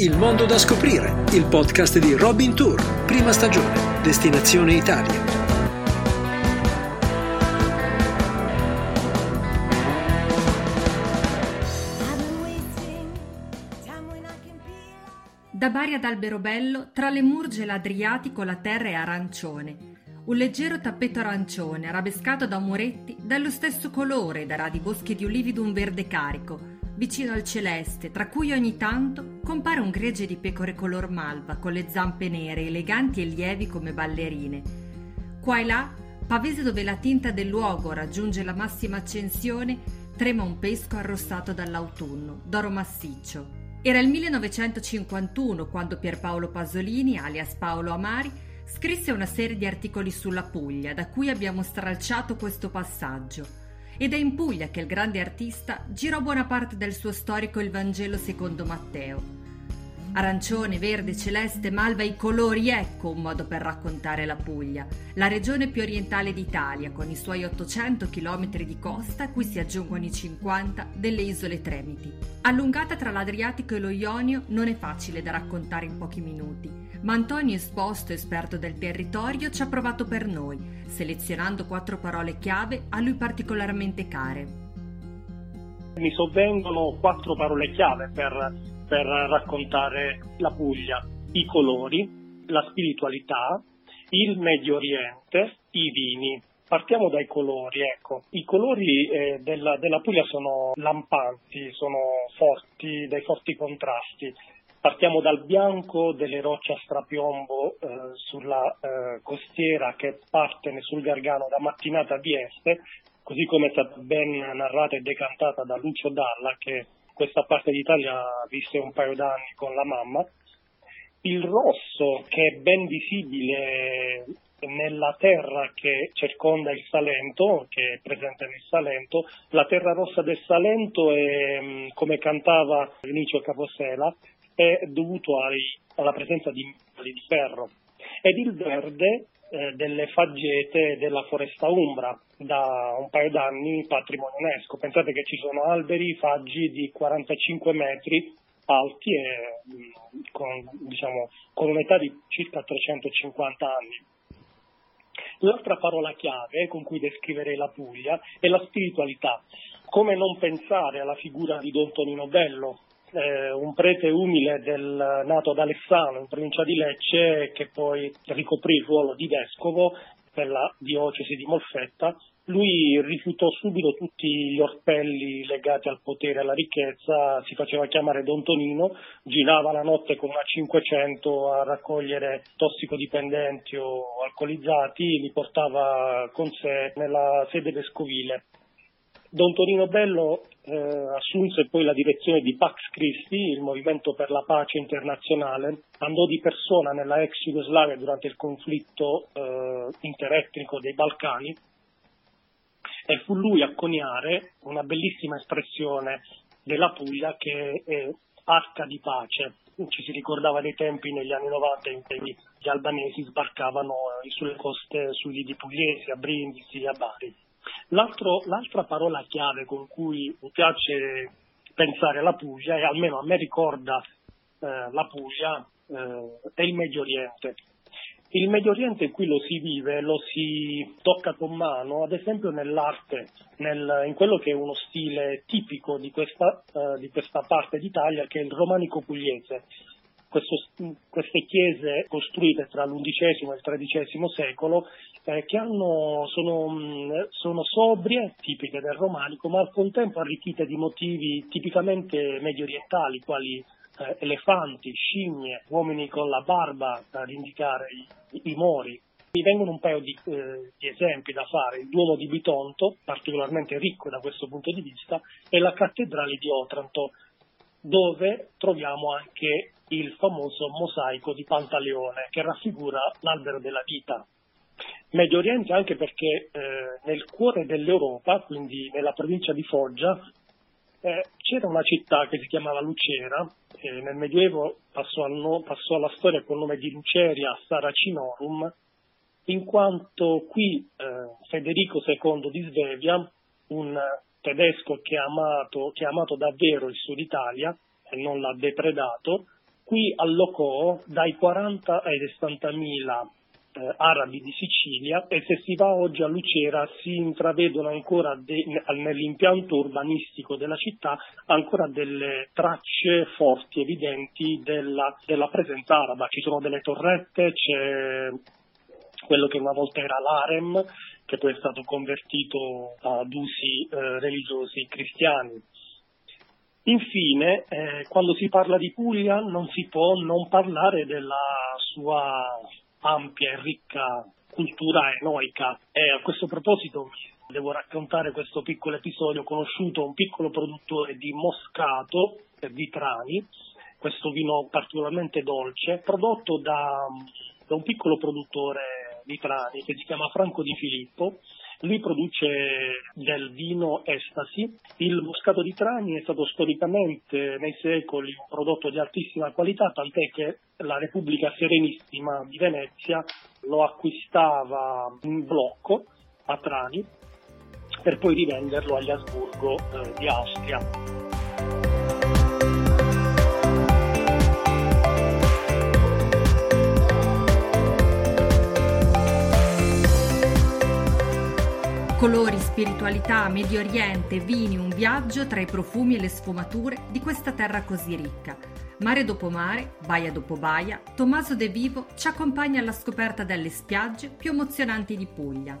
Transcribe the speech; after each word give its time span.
Il 0.00 0.16
mondo 0.16 0.46
da 0.46 0.56
scoprire, 0.56 1.24
il 1.32 1.44
podcast 1.44 1.98
di 1.98 2.14
Robin 2.14 2.54
Tour, 2.54 3.04
prima 3.04 3.32
stagione, 3.32 4.00
destinazione 4.00 4.72
Italia. 4.72 5.22
Da 15.50 15.68
Bari 15.68 15.92
ad 15.92 16.04
Alberobello, 16.04 16.88
tra 16.94 17.10
le 17.10 17.20
murge 17.20 17.64
e 17.64 17.66
l'Adriatico 17.66 18.42
la 18.42 18.56
terra 18.56 18.88
è 18.88 18.94
arancione. 18.94 19.76
Un 20.24 20.34
leggero 20.34 20.80
tappeto 20.80 21.18
arancione, 21.18 21.88
arabescato 21.88 22.46
da 22.46 22.58
muretti, 22.58 23.18
dallo 23.20 23.50
stesso 23.50 23.90
colore 23.90 24.46
darà 24.46 24.70
di 24.70 24.78
boschi 24.78 25.14
di 25.14 25.26
ulivi 25.26 25.52
d'un 25.52 25.74
verde 25.74 26.06
carico, 26.06 26.78
vicino 27.00 27.32
al 27.32 27.44
celeste, 27.44 28.10
tra 28.10 28.28
cui 28.28 28.52
ogni 28.52 28.76
tanto 28.76 29.40
compare 29.42 29.80
un 29.80 29.88
gregge 29.88 30.26
di 30.26 30.36
pecore 30.36 30.74
color 30.74 31.08
malva 31.08 31.56
con 31.56 31.72
le 31.72 31.86
zampe 31.88 32.28
nere, 32.28 32.66
eleganti 32.66 33.22
e 33.22 33.24
lievi 33.24 33.66
come 33.66 33.94
ballerine. 33.94 34.62
Qua 35.40 35.60
e 35.60 35.64
là, 35.64 35.90
pavese 36.26 36.62
dove 36.62 36.82
la 36.82 36.96
tinta 36.96 37.30
del 37.30 37.48
luogo 37.48 37.94
raggiunge 37.94 38.44
la 38.44 38.52
massima 38.52 38.98
accensione, 38.98 39.78
trema 40.14 40.42
un 40.42 40.58
pesco 40.58 40.96
arrossato 40.96 41.54
dall'autunno, 41.54 42.42
d'oro 42.44 42.68
massiccio. 42.68 43.78
Era 43.80 43.98
il 43.98 44.08
1951 44.08 45.68
quando 45.68 45.96
Pierpaolo 45.96 46.50
Pasolini, 46.50 47.16
alias 47.16 47.54
Paolo 47.54 47.92
Amari, 47.92 48.30
scrisse 48.66 49.10
una 49.10 49.24
serie 49.24 49.56
di 49.56 49.64
articoli 49.64 50.10
sulla 50.10 50.42
Puglia, 50.42 50.92
da 50.92 51.08
cui 51.08 51.30
abbiamo 51.30 51.62
stralciato 51.62 52.36
questo 52.36 52.68
passaggio 52.68 53.59
ed 54.02 54.14
è 54.14 54.16
in 54.16 54.34
Puglia 54.34 54.70
che 54.70 54.80
il 54.80 54.86
grande 54.86 55.20
artista 55.20 55.84
girò 55.88 56.22
buona 56.22 56.46
parte 56.46 56.78
del 56.78 56.94
suo 56.94 57.12
storico 57.12 57.60
Il 57.60 57.70
Vangelo 57.70 58.16
secondo 58.16 58.64
Matteo. 58.64 59.20
Arancione, 60.12 60.78
verde, 60.78 61.14
celeste, 61.14 61.70
malva, 61.70 62.02
i 62.02 62.16
colori, 62.16 62.70
ecco 62.70 63.10
un 63.10 63.20
modo 63.20 63.44
per 63.44 63.60
raccontare 63.60 64.24
la 64.24 64.36
Puglia, 64.36 64.86
la 65.16 65.28
regione 65.28 65.68
più 65.68 65.82
orientale 65.82 66.32
d'Italia, 66.32 66.92
con 66.92 67.10
i 67.10 67.14
suoi 67.14 67.44
800 67.44 68.08
km 68.08 68.48
di 68.64 68.78
costa 68.78 69.24
a 69.24 69.28
cui 69.28 69.44
si 69.44 69.58
aggiungono 69.58 70.02
i 70.06 70.10
50 70.10 70.86
delle 70.94 71.20
isole 71.20 71.60
Tremiti. 71.60 72.10
Allungata 72.40 72.96
tra 72.96 73.10
l'Adriatico 73.10 73.74
e 73.74 73.80
lo 73.80 73.90
Ionio 73.90 74.44
non 74.46 74.68
è 74.68 74.74
facile 74.76 75.20
da 75.20 75.32
raccontare 75.32 75.84
in 75.84 75.98
pochi 75.98 76.22
minuti, 76.22 76.72
ma 77.02 77.12
Antonio 77.12 77.54
Esposto, 77.54 78.14
esperto 78.14 78.56
del 78.56 78.78
territorio, 78.78 79.50
ci 79.50 79.60
ha 79.60 79.66
provato 79.66 80.06
per 80.06 80.26
noi, 80.26 80.58
selezionando 80.90 81.66
quattro 81.66 81.98
parole 81.98 82.38
chiave 82.38 82.82
a 82.90 83.00
lui 83.00 83.14
particolarmente 83.14 84.06
care. 84.08 84.46
Mi 85.96 86.10
sovvengono 86.10 86.96
quattro 87.00 87.34
parole 87.34 87.70
chiave 87.70 88.10
per, 88.12 88.32
per 88.88 89.06
raccontare 89.06 90.20
la 90.38 90.50
Puglia, 90.50 91.00
i 91.32 91.44
colori, 91.46 92.44
la 92.46 92.66
spiritualità, 92.70 93.62
il 94.10 94.38
Medio 94.38 94.76
Oriente, 94.76 95.56
i 95.72 95.90
vini. 95.90 96.42
Partiamo 96.66 97.08
dai 97.08 97.26
colori, 97.26 97.80
ecco. 97.80 98.22
I 98.30 98.44
colori 98.44 99.08
eh, 99.08 99.40
della, 99.42 99.76
della, 99.78 100.00
Puglia 100.00 100.22
sono 100.24 100.72
lampanti, 100.74 101.70
sono 101.72 101.98
forti, 102.36 103.06
dai 103.08 103.22
forti 103.22 103.56
contrasti. 103.56 104.32
Partiamo 104.80 105.20
dal 105.20 105.44
bianco 105.44 106.12
delle 106.12 106.40
rocce 106.40 106.72
a 106.72 106.80
strapiombo 106.82 107.76
eh, 107.78 107.86
sulla 108.14 108.64
eh, 108.80 109.20
costiera 109.22 109.94
che 109.94 110.20
parte 110.30 110.74
sul 110.80 111.02
Gargano 111.02 111.48
da 111.50 111.60
mattinata 111.60 112.16
di 112.16 112.34
Este, 112.34 112.80
così 113.22 113.44
come 113.44 113.66
è 113.66 113.70
stata 113.72 114.00
ben 114.00 114.38
narrata 114.38 114.96
e 114.96 115.00
decantata 115.00 115.64
da 115.64 115.76
Lucio 115.76 116.08
Dalla 116.08 116.56
che 116.58 116.86
questa 117.12 117.42
parte 117.42 117.70
d'Italia 117.72 118.24
visse 118.48 118.78
un 118.78 118.92
paio 118.92 119.14
d'anni 119.14 119.52
con 119.54 119.74
la 119.74 119.84
mamma. 119.84 120.24
Il 121.22 121.42
rosso 121.42 122.24
che 122.28 122.40
è 122.40 122.56
ben 122.60 122.86
visibile 122.86 124.24
nella 124.60 125.14
terra 125.18 125.70
che 125.74 126.10
circonda 126.14 126.70
il 126.70 126.84
Salento, 126.88 127.66
che 127.68 127.82
è 127.82 128.00
presente 128.02 128.46
nel 128.46 128.62
Salento, 128.66 129.26
la 129.50 129.66
terra 129.66 129.92
rossa 129.92 130.22
del 130.22 130.38
Salento 130.46 131.12
è, 131.12 131.60
mm, 131.60 131.88
come 131.92 132.16
cantava 132.16 132.90
Vinicio 133.02 133.40
Caposela, 133.40 134.14
è 134.60 134.86
dovuto 134.86 135.42
ai, 135.42 135.60
alla 135.96 136.12
presenza 136.12 136.50
di 136.50 136.64
metalli 136.64 137.12
di 137.12 137.22
ferro 137.26 137.70
ed 138.20 138.36
il 138.36 138.54
verde 138.54 139.26
eh, 139.50 139.72
delle 139.74 140.06
faggete 140.08 140.98
della 140.98 141.22
foresta 141.22 141.68
umbra 141.68 142.18
da 142.36 142.96
un 142.98 143.08
paio 143.08 143.30
d'anni 143.30 143.86
patrimonio 143.86 144.36
UNESCO. 144.38 144.76
Pensate 144.76 145.12
che 145.12 145.24
ci 145.24 145.36
sono 145.38 145.62
alberi, 145.64 146.14
faggi 146.14 146.70
di 146.70 146.90
45 146.90 147.72
metri 147.72 148.34
alti 148.66 149.10
e 149.14 149.74
mm, 149.74 150.20
con, 150.30 150.48
diciamo, 150.86 151.30
con 151.54 151.70
un'età 151.70 151.98
di 151.98 152.12
circa 152.28 152.62
350 152.62 153.66
anni. 153.66 154.08
L'altra 155.40 155.76
parola 155.76 156.12
chiave 156.12 156.68
con 156.68 156.82
cui 156.82 156.98
descriverei 157.00 157.56
la 157.56 157.68
Puglia 157.68 158.20
è 158.38 158.46
la 158.46 158.62
spiritualità. 158.66 159.42
Come 159.86 160.14
non 160.14 160.38
pensare 160.38 161.00
alla 161.00 161.14
figura 161.14 161.58
di 161.58 161.70
Don 161.70 161.90
Tonino 161.92 162.28
Bello, 162.28 162.80
eh, 163.12 163.50
un 163.52 163.74
prete 163.74 164.08
umile 164.10 164.60
del, 164.60 165.22
nato 165.26 165.50
ad 165.50 165.58
Alessano 165.58 166.20
in 166.20 166.28
provincia 166.28 166.64
di 166.64 166.74
Lecce 166.74 167.52
che 167.52 167.70
poi 167.72 168.10
ricoprì 168.26 168.74
il 168.74 168.84
ruolo 168.84 169.14
di 169.14 169.26
vescovo 169.26 169.94
per 170.32 170.48
la 170.48 170.72
diocesi 170.78 171.34
di 171.34 171.44
Molfetta. 171.44 172.16
Lui 172.46 173.00
rifiutò 173.02 173.48
subito 173.50 173.92
tutti 173.92 174.26
gli 174.26 174.58
orpelli 174.58 175.44
legati 175.44 175.88
al 175.88 176.00
potere 176.02 176.38
e 176.38 176.42
alla 176.42 176.54
ricchezza, 176.54 177.42
si 177.44 177.54
faceva 177.54 177.86
chiamare 177.86 178.22
Don 178.22 178.42
Tonino, 178.42 178.96
girava 179.22 179.72
la 179.72 179.82
notte 179.82 180.16
con 180.16 180.30
una 180.30 180.42
500 180.42 181.52
a 181.52 181.64
raccogliere 181.64 182.42
tossicodipendenti 182.56 183.76
o 183.76 184.22
alcolizzati, 184.24 185.04
li 185.04 185.30
portava 185.32 186.28
con 186.32 186.46
sé 186.46 186.92
nella 186.96 187.46
sede 187.50 187.70
vescovile. 187.70 188.44
Don 189.32 189.54
Torino 189.54 189.86
Bello 189.86 190.42
eh, 190.62 190.76
assunse 191.16 191.68
poi 191.68 191.84
la 191.84 191.92
direzione 191.92 192.40
di 192.40 192.56
Pax 192.56 192.88
Christi, 192.90 193.36
il 193.36 193.60
movimento 193.60 194.12
per 194.12 194.28
la 194.28 194.42
pace 194.44 194.78
internazionale, 194.78 195.84
andò 195.98 196.26
di 196.26 196.40
persona 196.40 196.90
nella 196.90 197.22
ex 197.22 197.38
Jugoslavia 197.44 197.96
durante 197.96 198.26
il 198.26 198.34
conflitto 198.34 199.28
eh, 199.32 199.88
interetnico 200.00 200.80
dei 200.80 200.94
Balcani 200.94 201.54
e 203.06 203.18
fu 203.24 203.36
lui 203.36 203.62
a 203.62 203.72
coniare 203.72 204.54
una 204.62 204.82
bellissima 204.82 205.36
espressione 205.36 206.22
della 206.64 206.90
Puglia 206.90 207.36
che 207.36 207.84
è 207.86 208.10
arca 208.46 208.84
di 208.84 208.98
pace. 208.98 209.54
Ci 209.86 210.02
si 210.02 210.10
ricordava 210.10 210.60
dei 210.60 210.74
tempi 210.74 211.12
negli 211.12 211.32
anni 211.32 211.46
90 211.46 211.90
in 211.90 212.02
cui 212.02 212.36
gli 212.58 212.68
albanesi 212.68 213.22
sbarcavano 213.22 213.94
eh, 214.24 214.30
sulle 214.30 214.56
coste 214.56 215.12
sui 215.12 215.34
lidi 215.34 215.54
pugliesi, 215.54 216.10
a 216.10 216.16
Brindisi, 216.16 216.84
a 216.84 216.92
Bari. 216.98 217.48
L'altra 217.88 218.84
parola 218.84 219.24
chiave 219.28 219.64
con 219.64 219.86
cui 219.88 220.36
mi 220.40 220.50
piace 220.50 221.30
pensare 221.74 222.18
alla 222.18 222.34
Puglia, 222.34 222.76
e 222.76 222.84
almeno 222.84 223.18
a 223.18 223.24
me 223.24 223.36
ricorda 223.36 224.02
eh, 224.60 224.66
la 224.92 225.06
Puglia, 225.06 225.66
eh, 225.88 226.52
è 226.54 226.62
il 226.62 226.74
Medio 226.74 227.00
Oriente. 227.00 227.54
Il 228.32 228.48
Medio 228.48 228.70
Oriente 228.70 229.10
qui 229.10 229.26
lo 229.26 229.40
si 229.40 229.58
vive, 229.58 230.00
lo 230.00 230.18
si 230.32 230.94
tocca 231.02 231.32
con 231.32 231.56
mano, 231.56 232.04
ad 232.04 232.12
esempio 232.12 232.50
nell'arte, 232.50 233.26
nel, 233.56 234.04
in 234.06 234.14
quello 234.14 234.38
che 234.38 234.50
è 234.50 234.54
uno 234.54 234.74
stile 234.74 235.42
tipico 235.46 235.98
di 235.98 236.12
questa, 236.12 236.62
eh, 236.72 237.00
di 237.00 237.08
questa 237.08 237.40
parte 237.46 237.78
d'Italia, 237.78 238.26
che 238.26 238.40
è 238.40 238.44
il 238.44 238.52
romanico 238.52 239.00
pugliese. 239.00 239.64
Questo, 240.28 240.54
queste 241.08 241.40
chiese 241.40 242.06
costruite 242.08 242.68
tra 242.70 242.84
l'undicesimo 242.84 243.50
e 243.50 243.56
il 243.56 243.62
tredicesimo 243.62 244.28
secolo 244.28 244.86
eh, 245.24 245.44
che 245.44 245.56
hanno, 245.56 246.26
sono, 246.28 246.68
mm, 246.70 247.10
sono, 247.30 247.62
sobrie, 247.64 248.34
tipiche 248.40 248.80
del 248.80 248.94
romanico, 248.94 249.48
ma 249.48 249.60
al 249.60 249.70
contempo 249.70 250.20
arricchite 250.20 250.66
di 250.66 250.76
motivi 250.76 251.46
tipicamente 251.48 252.38
medio 252.40 252.64
orientali, 252.64 253.20
quali 253.20 253.64
eh, 253.98 254.16
elefanti, 254.20 254.92
scimmie, 254.92 255.64
uomini 255.68 256.08
con 256.08 256.28
la 256.28 256.40
barba 256.40 257.02
ad 257.10 257.30
indicare 257.30 257.86
i, 258.32 258.50
i 258.50 258.54
mori. 258.54 259.00
Mi 259.32 259.42
vengono 259.42 259.70
un 259.70 259.78
paio 259.78 260.00
di, 260.00 260.16
eh, 260.24 260.72
di, 260.76 260.88
esempi 260.88 261.32
da 261.32 261.44
fare. 261.44 261.80
Il 261.80 261.88
Duomo 261.88 262.16
di 262.16 262.26
Bitonto, 262.26 262.96
particolarmente 263.04 263.78
ricco 263.78 264.08
da 264.08 264.18
questo 264.18 264.48
punto 264.48 264.72
di 264.72 264.80
vista, 264.80 265.20
e 265.48 265.58
la 265.58 265.72
cattedrale 265.72 266.36
di 266.36 266.48
Otranto, 266.50 267.10
dove 267.80 268.50
troviamo 268.58 269.12
anche 269.12 269.72
il 269.88 270.12
famoso 270.18 270.68
mosaico 270.68 271.32
di 271.32 271.44
Pantaleone 271.44 272.26
che 272.30 272.42
raffigura 272.42 273.00
l'albero 273.20 273.60
della 273.60 273.82
vita. 273.84 274.26
Medio 275.12 275.38
Oriente 275.38 275.72
anche 275.72 275.96
perché 275.96 276.50
eh, 276.52 277.00
nel 277.04 277.24
cuore 277.24 277.66
dell'Europa, 277.66 278.40
quindi 278.40 278.88
nella 278.92 279.12
provincia 279.12 279.52
di 279.52 279.64
Foggia, 279.64 280.20
eh, 281.00 281.24
c'era 281.36 281.66
una 281.66 281.82
città 281.82 282.28
che 282.28 282.38
si 282.38 282.46
chiamava 282.46 282.80
Lucera, 282.80 283.44
e 283.76 283.90
nel 284.02 284.14
Medioevo 284.14 284.76
passò, 284.92 285.26
no, 285.26 285.62
passò, 285.62 285.96
alla 285.96 286.12
storia 286.14 286.44
col 286.44 286.58
nome 286.58 286.76
di 286.76 286.92
Luceria 286.92 287.58
Saracinorum, 287.66 288.72
in 289.46 289.64
quanto 289.64 290.44
qui 290.48 290.76
eh, 290.76 291.04
Federico 291.48 292.00
II 292.06 292.50
di 292.50 292.62
Svevia, 292.70 293.28
un 293.68 293.98
tedesco 294.40 295.00
che 295.02 295.16
ha, 295.16 295.24
amato, 295.24 295.90
che 295.92 296.04
ha 296.04 296.10
amato 296.10 296.36
davvero 296.36 296.88
il 296.88 296.94
Sud 296.94 297.18
Italia 297.18 297.76
e 298.08 298.16
non 298.16 298.40
l'ha 298.40 298.54
depredato, 298.54 299.46
qui 299.82 300.12
allocò 300.14 301.00
dai 301.06 301.34
40 301.34 302.02
ai 302.02 302.18
60 302.28 302.72
mila 302.72 303.28
eh, 303.72 303.94
arabi 303.96 304.40
di 304.40 304.52
Sicilia 304.52 305.26
e 305.28 305.42
se 305.46 305.60
si 305.64 305.74
va 305.76 305.94
oggi 305.94 306.22
a 306.22 306.26
Lucera 306.26 306.88
si 307.00 307.14
intravedono 307.14 307.88
ancora 307.88 308.34
de, 308.36 308.64
nell'impianto 308.96 309.76
urbanistico 309.76 310.56
della 310.56 310.76
città 310.76 311.16
ancora 311.46 311.86
delle 311.88 312.50
tracce 312.52 313.26
forti, 313.36 313.80
evidenti 313.80 314.60
della, 314.62 315.16
della 315.24 315.48
presenza 315.48 315.96
araba. 315.96 316.26
Ci 316.28 316.40
sono 316.40 316.58
delle 316.58 316.80
torrette, 316.80 317.52
c'è 317.52 318.28
quello 319.26 319.46
che 319.46 319.58
una 319.58 319.72
volta 319.72 320.00
era 320.00 320.18
l'Arem, 320.18 320.84
che 321.24 321.38
poi 321.38 321.52
è 321.52 321.56
stato 321.56 321.82
convertito 321.84 322.96
ad 323.02 323.32
usi 323.32 323.86
eh, 323.88 324.18
religiosi 324.18 324.86
cristiani. 324.88 325.62
Infine, 326.84 327.64
eh, 327.68 328.06
quando 328.08 328.34
si 328.34 328.48
parla 328.48 328.78
di 328.78 328.90
Puglia 328.92 329.38
non 329.38 329.68
si 329.68 329.86
può 329.88 330.14
non 330.14 330.48
parlare 330.48 331.04
della 331.04 331.36
sua 331.92 332.58
ampia 333.00 333.52
e 333.52 333.62
ricca 333.62 334.24
cultura 334.50 335.12
enoica 335.20 335.78
e 335.92 336.10
a 336.10 336.20
questo 336.22 336.46
proposito 336.46 337.10
devo 337.48 337.72
raccontare 337.72 338.32
questo 338.32 338.62
piccolo 338.62 338.96
episodio. 338.96 339.40
Ho 339.40 339.44
conosciuto 339.44 340.04
un 340.04 340.14
piccolo 340.14 340.50
produttore 340.50 341.16
di 341.16 341.32
moscato 341.32 342.38
di 342.70 342.88
Trani, 342.88 343.44
questo 343.98 344.30
vino 344.30 344.66
particolarmente 344.70 345.42
dolce, 345.42 346.02
prodotto 346.04 346.58
da, 346.58 347.06
da 347.66 347.74
un 347.74 347.82
piccolo 347.82 348.16
produttore 348.18 349.22
di 349.24 349.38
Trani 349.38 349.82
che 349.82 349.94
si 349.94 350.04
chiama 350.04 350.28
Franco 350.28 350.62
Di 350.62 350.74
Filippo 350.74 351.38
lui 351.80 352.00
produce 352.00 352.46
del 353.14 353.50
vino 353.52 354.04
estasi. 354.04 354.70
Il 354.98 355.22
moscato 355.22 355.62
di 355.62 355.72
Trani 355.72 356.18
è 356.18 356.22
stato 356.22 356.44
storicamente 356.46 357.56
nei 357.58 357.74
secoli 357.80 358.30
un 358.30 358.46
prodotto 358.48 358.90
di 358.90 358.98
altissima 358.98 359.52
qualità, 359.52 359.90
tant'è 359.92 360.28
che 360.30 360.58
la 360.78 360.98
Repubblica 360.98 361.52
Serenissima 361.56 362.44
di 362.48 362.58
Venezia 362.58 363.24
lo 363.62 363.84
acquistava 363.84 365.16
in 365.22 365.44
blocco 365.44 366.04
a 366.46 366.56
Trani 366.58 367.04
per 368.02 368.18
poi 368.18 368.34
rivenderlo 368.34 368.96
agli 368.96 369.10
Asburgo 369.10 369.76
eh, 369.76 370.12
di 370.18 370.26
Austria. 370.26 371.19
Colori, 382.20 382.58
spiritualità, 382.58 383.48
Medio 383.48 383.80
Oriente, 383.80 384.40
vini, 384.40 384.76
un 384.76 384.90
viaggio 384.90 385.46
tra 385.46 385.58
i 385.58 385.64
profumi 385.64 386.16
e 386.16 386.20
le 386.20 386.28
sfumature 386.28 386.98
di 387.10 387.18
questa 387.18 387.52
terra 387.52 387.80
così 387.80 388.14
ricca. 388.14 388.58
Mare 388.98 389.24
dopo 389.24 389.48
mare, 389.48 389.92
baia 390.04 390.30
dopo 390.30 390.54
baia, 390.56 391.00
Tommaso 391.14 391.54
De 391.56 391.68
Vivo 391.68 392.08
ci 392.16 392.28
accompagna 392.28 392.78
alla 392.78 392.92
scoperta 392.92 393.42
delle 393.42 393.70
spiagge 393.70 394.28
più 394.28 394.50
emozionanti 394.50 395.16
di 395.16 395.26
Puglia. 395.34 395.78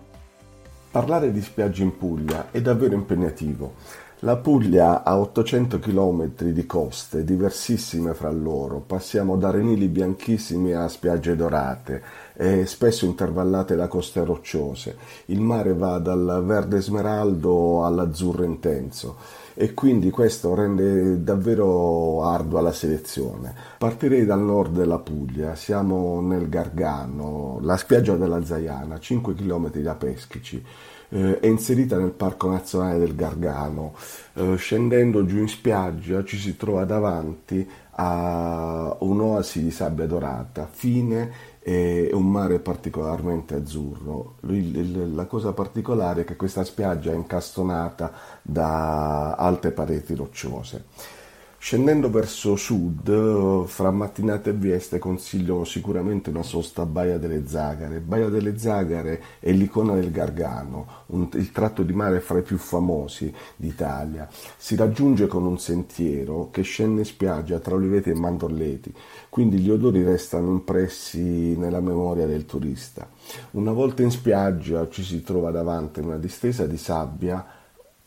Parlare 0.90 1.30
di 1.30 1.42
spiagge 1.42 1.82
in 1.82 1.98
Puglia 1.98 2.50
è 2.50 2.62
davvero 2.62 2.94
impegnativo. 2.94 3.74
La 4.22 4.36
Puglia 4.36 5.02
ha 5.02 5.18
800 5.18 5.78
km 5.78 6.42
di 6.42 6.66
coste, 6.66 7.24
diversissime 7.24 8.12
fra 8.12 8.30
loro. 8.30 8.82
Passiamo 8.86 9.38
da 9.38 9.50
renili 9.50 9.88
bianchissimi 9.88 10.74
a 10.74 10.88
spiagge 10.88 11.34
dorate, 11.34 12.02
e 12.34 12.66
spesso 12.66 13.06
intervallate 13.06 13.76
da 13.76 13.88
coste 13.88 14.22
rocciose. 14.22 14.98
Il 15.26 15.40
mare 15.40 15.72
va 15.72 15.98
dal 15.98 16.42
verde 16.44 16.82
smeraldo 16.82 17.86
all'azzurro 17.86 18.44
intenso 18.44 19.16
e 19.54 19.72
quindi 19.72 20.10
questo 20.10 20.54
rende 20.54 21.24
davvero 21.24 22.22
ardua 22.22 22.60
la 22.60 22.72
selezione. 22.72 23.54
Partirei 23.78 24.26
dal 24.26 24.40
nord 24.42 24.74
della 24.74 24.98
Puglia, 24.98 25.54
siamo 25.54 26.20
nel 26.20 26.50
Gargano, 26.50 27.58
la 27.62 27.78
spiaggia 27.78 28.16
della 28.16 28.44
Zaiana, 28.44 28.98
5 28.98 29.34
km 29.34 29.70
da 29.78 29.94
Peschici 29.94 30.62
eh, 31.10 31.38
è 31.40 31.46
inserita 31.46 31.98
nel 31.98 32.10
Parco 32.10 32.48
Nazionale 32.50 32.98
del 32.98 33.14
Gargano. 33.14 33.94
Eh, 34.34 34.56
scendendo 34.56 35.24
giù 35.26 35.38
in 35.38 35.48
spiaggia 35.48 36.24
ci 36.24 36.38
si 36.38 36.56
trova 36.56 36.84
davanti 36.84 37.68
a 37.92 38.96
un'oasi 39.00 39.62
di 39.62 39.70
sabbia 39.70 40.06
dorata, 40.06 40.66
fine 40.70 41.58
e 41.60 42.08
un 42.12 42.30
mare 42.30 42.58
particolarmente 42.58 43.54
azzurro. 43.54 44.36
La 44.40 45.26
cosa 45.26 45.52
particolare 45.52 46.22
è 46.22 46.24
che 46.24 46.36
questa 46.36 46.64
spiaggia 46.64 47.12
è 47.12 47.14
incastonata 47.14 48.12
da 48.40 49.34
alte 49.34 49.70
pareti 49.72 50.14
rocciose. 50.14 50.84
Scendendo 51.62 52.08
verso 52.08 52.56
sud, 52.56 53.66
fra 53.66 53.90
mattinate 53.90 54.48
e 54.48 54.52
vieste, 54.54 54.98
consiglio 54.98 55.62
sicuramente 55.64 56.30
una 56.30 56.42
sosta 56.42 56.82
a 56.82 56.86
Baia 56.86 57.18
delle 57.18 57.46
Zagare. 57.46 58.00
Baia 58.00 58.30
delle 58.30 58.56
Zagare 58.56 59.22
è 59.38 59.52
l'icona 59.52 59.92
del 59.92 60.10
Gargano, 60.10 60.86
un, 61.08 61.28
il 61.34 61.52
tratto 61.52 61.82
di 61.82 61.92
mare 61.92 62.20
fra 62.20 62.38
i 62.38 62.42
più 62.42 62.56
famosi 62.56 63.32
d'Italia. 63.56 64.26
Si 64.56 64.74
raggiunge 64.74 65.26
con 65.26 65.44
un 65.44 65.58
sentiero 65.58 66.48
che 66.50 66.62
scende 66.62 67.00
in 67.00 67.06
spiaggia 67.06 67.58
tra 67.58 67.74
oliveti 67.74 68.08
e 68.08 68.14
mandorleti, 68.14 68.92
quindi 69.28 69.58
gli 69.58 69.70
odori 69.70 70.02
restano 70.02 70.50
impressi 70.50 71.56
nella 71.58 71.80
memoria 71.80 72.26
del 72.26 72.46
turista. 72.46 73.06
Una 73.50 73.72
volta 73.72 74.02
in 74.02 74.10
spiaggia 74.10 74.88
ci 74.88 75.02
si 75.02 75.22
trova 75.22 75.50
davanti 75.50 76.00
una 76.00 76.16
distesa 76.16 76.66
di 76.66 76.78
sabbia 76.78 77.59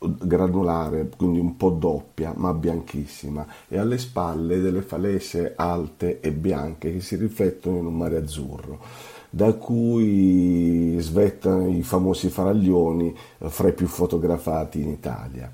granulare, 0.03 1.09
quindi 1.15 1.39
un 1.39 1.55
po' 1.57 1.69
doppia, 1.69 2.33
ma 2.35 2.53
bianchissima, 2.53 3.45
e 3.67 3.77
alle 3.77 3.97
spalle 3.97 4.59
delle 4.59 4.81
falese 4.81 5.53
alte 5.55 6.19
e 6.19 6.31
bianche 6.31 6.91
che 6.91 7.01
si 7.01 7.15
riflettono 7.15 7.77
in 7.77 7.85
un 7.85 7.95
mare 7.95 8.17
azzurro, 8.17 8.79
da 9.29 9.53
cui 9.53 10.97
svettano 10.99 11.69
i 11.69 11.83
famosi 11.83 12.29
faraglioni 12.29 13.15
eh, 13.39 13.49
fra 13.49 13.69
i 13.69 13.73
più 13.73 13.87
fotografati 13.87 14.81
in 14.81 14.89
Italia. 14.89 15.51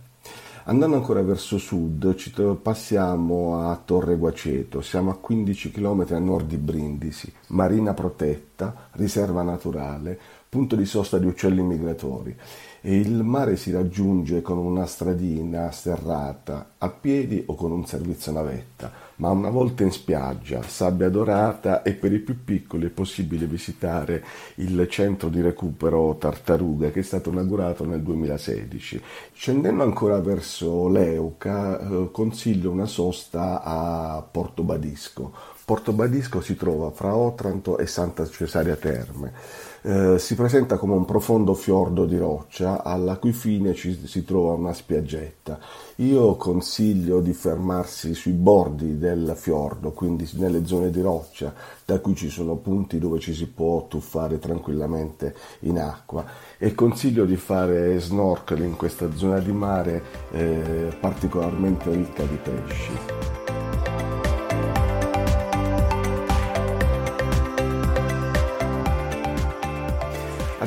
Andando 0.69 0.97
ancora 0.97 1.23
verso 1.23 1.57
sud 1.57 2.13
ci 2.13 2.31
passiamo 2.61 3.67
a 3.67 3.81
Torre 3.83 4.17
Guaceto, 4.17 4.81
siamo 4.81 5.09
a 5.09 5.15
15 5.15 5.71
km 5.71 6.05
a 6.11 6.19
nord 6.19 6.45
di 6.45 6.57
Brindisi, 6.57 7.33
marina 7.47 7.95
protetta, 7.95 8.89
riserva 8.91 9.41
naturale, 9.41 10.19
punto 10.49 10.75
di 10.75 10.85
sosta 10.85 11.19
di 11.19 11.27
uccelli 11.27 11.61
migratori 11.61 12.35
e 12.81 12.97
il 12.97 13.23
mare 13.23 13.55
si 13.55 13.71
raggiunge 13.71 14.41
con 14.41 14.57
una 14.57 14.85
stradina 14.85 15.69
sterrata 15.69 16.71
a 16.77 16.89
piedi 16.89 17.43
o 17.45 17.55
con 17.55 17.71
un 17.71 17.85
servizio 17.85 18.31
navetta, 18.31 18.91
ma 19.17 19.29
una 19.29 19.49
volta 19.49 19.83
in 19.83 19.91
spiaggia, 19.91 20.61
sabbia 20.61 21.09
dorata 21.09 21.83
e 21.83 21.93
per 21.93 22.13
i 22.13 22.19
più 22.19 22.43
piccoli 22.43 22.87
è 22.87 22.89
possibile 22.89 23.45
visitare 23.45 24.23
il 24.55 24.87
centro 24.89 25.29
di 25.29 25.41
recupero 25.41 26.15
Tartaruga 26.17 26.89
che 26.89 27.01
è 27.01 27.03
stato 27.03 27.29
inaugurato 27.29 27.85
nel 27.85 28.01
2016. 28.01 29.01
Scendendo 29.33 29.83
ancora 29.83 30.19
verso 30.21 30.87
Leuca 30.87 31.79
eh, 31.79 32.09
consiglio 32.11 32.71
una 32.71 32.85
sosta 32.85 33.61
a 33.61 34.21
Porto 34.21 34.63
Badisco. 34.63 35.57
Porto 35.69 35.93
Badisco 35.93 36.41
si 36.41 36.55
trova 36.55 36.89
fra 36.89 37.15
Otranto 37.15 37.77
e 37.77 37.85
Santa 37.85 38.27
Cesaria 38.27 38.75
Terme 38.75 39.33
eh, 39.81 40.17
si 40.17 40.33
presenta 40.33 40.77
come 40.77 40.93
un 40.93 41.05
profondo 41.05 41.53
fiordo 41.53 42.05
di 42.05 42.17
roccia 42.17 42.83
alla 42.83 43.17
cui 43.17 43.31
fine 43.31 43.73
ci, 43.75 44.07
si 44.07 44.23
trova 44.23 44.53
una 44.53 44.73
spiaggetta. 44.73 45.59
Io 45.97 46.35
consiglio 46.37 47.21
di 47.21 47.33
fermarsi 47.33 48.13
sui 48.13 48.31
bordi 48.31 48.97
del 48.97 49.33
fiordo, 49.35 49.91
quindi 49.91 50.27
nelle 50.33 50.65
zone 50.65 50.89
di 50.89 51.01
roccia, 51.01 51.53
da 51.85 51.99
cui 51.99 52.15
ci 52.15 52.29
sono 52.29 52.55
punti 52.55 52.97
dove 52.97 53.19
ci 53.19 53.35
si 53.35 53.47
può 53.47 53.85
tuffare 53.87 54.39
tranquillamente 54.39 55.35
in 55.59 55.79
acqua 55.79 56.25
e 56.57 56.73
consiglio 56.73 57.25
di 57.25 57.35
fare 57.35 57.99
snorkel 57.99 58.63
in 58.63 58.75
questa 58.75 59.13
zona 59.15 59.37
di 59.37 59.51
mare 59.51 60.01
eh, 60.31 60.97
particolarmente 60.99 61.91
ricca 61.91 62.23
di 62.23 62.37
pesci. 62.41 63.38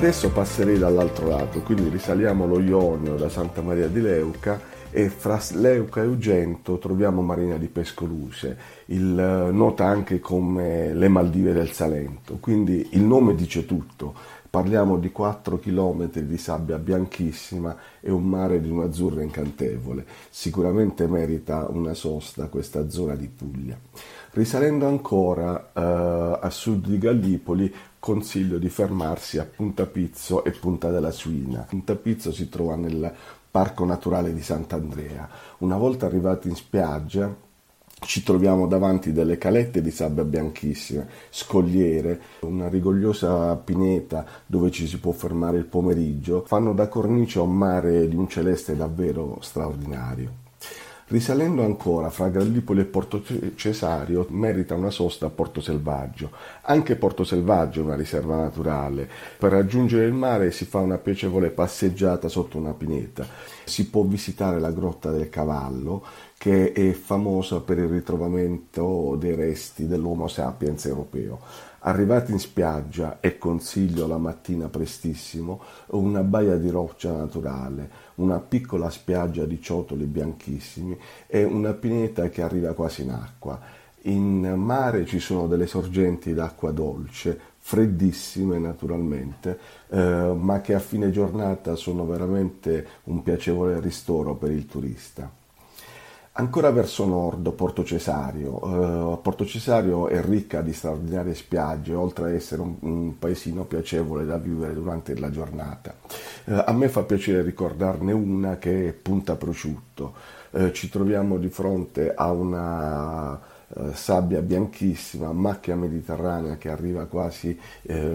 Adesso 0.03 0.33
passerei 0.33 0.79
dall'altro 0.79 1.29
lato, 1.29 1.61
quindi 1.61 1.89
risaliamo 1.89 2.45
lo 2.45 2.59
Ionio 2.59 3.15
da 3.15 3.29
Santa 3.29 3.63
Maria 3.63 3.87
di 3.87 4.01
Leuca 4.01 4.61
e 4.91 5.09
fra 5.09 5.41
Leuca 5.53 6.03
e 6.03 6.07
Ugento 6.07 6.79
troviamo 6.79 7.23
Marina 7.23 7.57
di 7.57 7.69
Pescoluse, 7.69 8.59
il, 8.87 9.01
nota 9.53 9.85
anche 9.85 10.19
come 10.19 10.93
le 10.93 11.07
Maldive 11.07 11.53
del 11.53 11.71
Salento, 11.71 12.39
quindi 12.41 12.89
il 12.95 13.03
nome 13.03 13.37
dice 13.37 13.65
tutto. 13.65 14.41
Parliamo 14.51 14.99
di 14.99 15.13
4 15.13 15.59
km 15.61 16.11
di 16.11 16.37
sabbia 16.37 16.79
bianchissima 16.79 17.75
e 18.01 18.11
un 18.11 18.25
mare 18.25 18.61
di 18.61 18.69
un 18.69 18.83
azzurro 18.83 19.21
incantevole. 19.21 20.05
Sicuramente 20.29 21.07
merita 21.07 21.69
una 21.71 21.95
sosta 21.95 22.49
questa 22.49 22.91
zona 22.91 23.15
di 23.15 23.29
Puglia. 23.29 23.79
Risalendo 24.33 24.87
ancora 24.87 25.71
eh, 25.73 26.39
a 26.43 26.51
sud 26.51 26.87
di 26.87 26.99
Gallipoli, 26.99 27.73
consiglio 28.03 28.59
di 28.59 28.69
fermarsi 28.69 29.39
a 29.39 29.45
Punta 29.45 29.87
Pizzo 29.87 30.43
e 30.43 30.51
Punta 30.51 30.91
della 30.91 31.13
Suina. 31.13 31.61
Punta 31.61 31.95
Pizzo 31.95 32.33
si 32.33 32.49
trova 32.49 32.75
nel 32.75 33.15
Parco 33.49 33.85
Naturale 33.85 34.35
di 34.35 34.43
Sant'Andrea. 34.43 35.29
Una 35.59 35.77
volta 35.77 36.07
arrivati 36.07 36.49
in 36.49 36.57
spiaggia, 36.57 37.33
ci 38.01 38.25
troviamo 38.25 38.67
davanti 38.67 39.13
delle 39.13 39.39
calette 39.39 39.81
di 39.81 39.93
sabbia 39.93 40.25
bianchissime, 40.25 41.07
scogliere, 41.31 42.21
una 42.41 42.69
rigogliosa 42.69 43.55
pineta 43.55 44.27
dove 44.47 44.73
ci 44.73 44.89
si 44.89 44.99
può 44.99 45.13
fermare 45.13 45.59
il 45.59 45.67
pomeriggio, 45.67 46.43
fanno 46.45 46.75
da 46.75 46.89
cornice 46.89 47.39
a 47.39 47.43
un 47.43 47.57
mare 47.57 48.09
di 48.09 48.17
un 48.17 48.29
celeste 48.29 48.75
davvero 48.75 49.39
straordinario. 49.43 50.41
Risalendo 51.09 51.63
ancora 51.63 52.09
fra 52.09 52.29
Gallipoli 52.29 52.81
e 52.81 52.85
Porto 52.85 53.23
Cesario 53.55 54.27
merita 54.31 54.75
una 54.75 54.91
sosta 54.91 55.27
a 55.27 55.31
Porto 55.31 55.61
Selvaggio. 55.61 56.31
Anche 56.63 56.97
Porto 56.97 57.25
Selvaggio 57.25 57.81
è 57.81 57.85
una 57.85 57.97
riserva 57.97 58.37
naturale. 58.37 59.09
Per 59.39 59.51
raggiungere 59.51 60.07
il 60.07 60.15
mare 60.15 60.53
si 60.53 60.65
fa 60.65 60.79
una 60.79 60.99
piacevole 60.99 61.51
passeggiata 61.51 62.29
sotto 62.29 62.57
una 62.57 62.73
pineta. 62.73 63.27
Si 63.65 63.91
può 63.91 64.05
visitare 64.05 64.59
la 64.59 64.71
Grotta 64.71 65.11
del 65.11 65.29
Cavallo 65.29 66.03
che 66.43 66.73
è 66.73 66.91
famosa 66.93 67.61
per 67.61 67.79
il 67.79 67.89
ritrovamento 67.89 69.15
dei 69.17 69.37
resti 69.37 69.87
dell'Homo 69.87 70.27
sapiens 70.27 70.87
europeo. 70.87 71.39
Arrivati 71.85 72.33
in 72.33 72.39
spiaggia 72.39 73.19
e 73.21 73.39
consiglio 73.39 74.07
la 74.07 74.17
mattina 74.17 74.69
prestissimo 74.69 75.61
una 75.91 76.23
baia 76.23 76.57
di 76.57 76.69
roccia 76.69 77.13
naturale, 77.13 77.91
una 78.17 78.39
piccola 78.39 78.91
spiaggia 78.91 79.45
di 79.45 79.61
ciotoli 79.61 80.05
bianchissimi 80.05 80.99
e 81.27 81.45
una 81.45 81.73
pineta 81.73 82.29
che 82.29 82.43
arriva 82.43 82.75
quasi 82.75 83.03
in 83.03 83.11
acqua. 83.11 83.61
In 84.07 84.55
mare 84.57 85.05
ci 85.07 85.21
sono 85.21 85.47
delle 85.47 85.67
sorgenti 85.67 86.35
d'acqua 86.35 86.73
dolce, 86.73 87.39
freddissime 87.59 88.59
naturalmente, 88.59 89.59
eh, 89.89 90.35
ma 90.37 90.61
che 90.61 90.75
a 90.75 90.81
fine 90.81 91.11
giornata 91.11 91.77
sono 91.77 92.05
veramente 92.05 92.87
un 93.05 93.23
piacevole 93.23 93.79
ristoro 93.81 94.35
per 94.35 94.51
il 94.51 94.67
turista. 94.67 95.42
Ancora 96.35 96.71
verso 96.71 97.05
nord, 97.05 97.53
Porto 97.53 97.85
Cesario. 97.85 98.67
Uh, 98.67 99.21
Porto 99.21 99.45
Cesario 99.45 100.09
è 100.09 100.23
ricca 100.25 100.63
di 100.63 100.73
straordinarie 100.73 101.35
spiagge, 101.35 101.93
oltre 101.93 102.25
ad 102.25 102.33
essere 102.33 102.63
un, 102.63 102.77
un 102.81 103.19
paesino 103.19 103.65
piacevole 103.65 104.25
da 104.25 104.39
vivere 104.39 104.73
durante 104.73 105.15
la 105.19 105.31
giornata. 105.31 105.95
Uh, 106.45 106.63
a 106.65 106.73
me 106.73 106.89
fa 106.89 107.03
piacere 107.03 107.43
ricordarne 107.43 108.13
una 108.13 108.57
che 108.57 108.89
è 108.89 108.93
Punta 108.95 109.37
Prosciutto. 109.37 110.15
Uh, 110.53 110.71
ci 110.71 110.89
troviamo 110.89 111.37
di 111.37 111.51
fronte 111.51 112.15
a 112.15 112.31
una 112.31 113.51
sabbia 113.95 114.43
bianchissima, 114.43 115.33
macchia 115.33 115.75
mediterranea 115.75 116.59
che 116.59 116.69
arriva 116.69 117.07
quasi 117.07 117.59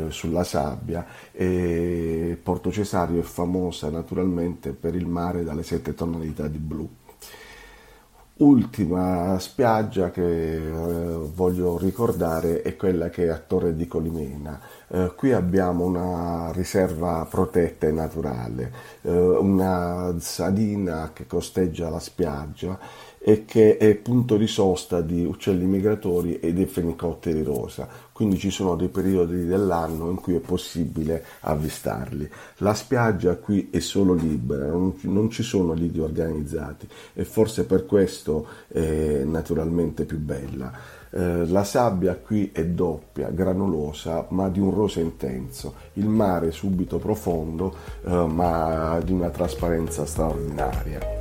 sulla 0.10 0.44
sabbia 0.44 1.04
e 1.32 2.38
Porto 2.44 2.72
Cesario 2.72 3.20
è 3.20 3.24
famosa 3.24 3.90
naturalmente 3.90 4.70
per 4.74 4.94
il 4.94 5.08
mare 5.08 5.44
dalle 5.44 5.64
sette 5.64 5.96
tonalità 5.96 6.48
di 6.48 6.60
blu. 6.60 6.88
Ultima 8.40 9.40
spiaggia 9.40 10.12
che 10.12 10.58
eh, 10.58 10.60
voglio 11.34 11.76
ricordare 11.80 12.62
è 12.62 12.76
quella 12.76 13.10
che 13.10 13.26
è 13.26 13.30
a 13.30 13.40
Torre 13.40 13.76
di 13.76 13.88
Colimena. 13.88 14.60
Eh, 14.90 15.14
qui 15.16 15.32
abbiamo 15.32 15.86
una 15.86 16.52
riserva 16.52 17.26
protetta 17.28 17.88
e 17.88 17.92
naturale, 17.92 18.72
eh, 19.02 19.10
una 19.10 20.14
salina 20.20 21.10
che 21.14 21.26
costeggia 21.26 21.90
la 21.90 22.00
spiaggia 22.00 22.78
e 23.18 23.44
che 23.44 23.78
è 23.78 23.96
punto 23.96 24.38
di 24.38 24.48
sosta 24.48 25.02
di 25.02 25.26
uccelli 25.26 25.66
migratori 25.66 26.40
e 26.40 26.54
dei 26.54 26.68
fenicotteri 26.68 27.42
rosa, 27.42 27.88
quindi 28.18 28.40
ci 28.40 28.50
sono 28.50 28.76
dei 28.76 28.88
periodi 28.88 29.46
dell'anno 29.46 30.10
in 30.10 30.16
cui 30.16 30.34
è 30.34 30.40
possibile 30.40 31.24
avvistarli. 31.42 32.28
La 32.58 32.74
spiaggia 32.74 33.36
qui 33.36 33.70
è 33.70 33.78
solo 33.78 34.16
libera, 34.16 34.66
non, 34.72 35.30
ci 35.30 35.44
sono 35.44 35.74
lidi 35.74 36.00
organizzati 36.00 36.88
e 37.14 37.24
forse 37.24 37.66
per 37.66 37.86
questo 37.86 38.48
è 38.70 39.22
naturalmente 39.24 40.06
più 40.06 40.18
bella. 40.18 40.74
Eh, 41.12 41.46
la 41.46 41.64
sabbia 41.64 42.16
qui 42.16 42.50
è 42.52 42.66
doppia, 42.66 43.30
granulosa, 43.30 44.26
ma 44.30 44.50
di 44.50 44.60
un 44.60 44.72
rosa 44.72 45.00
intenso. 45.00 45.76
Il 45.94 46.08
mare 46.08 46.50
subito 46.50 46.98
profondo, 46.98 47.72
eh, 48.04 48.10
ma 48.10 49.00
di 49.04 49.12
una 49.12 49.30
trasparenza 49.30 50.08
straordinaria. 50.08 51.17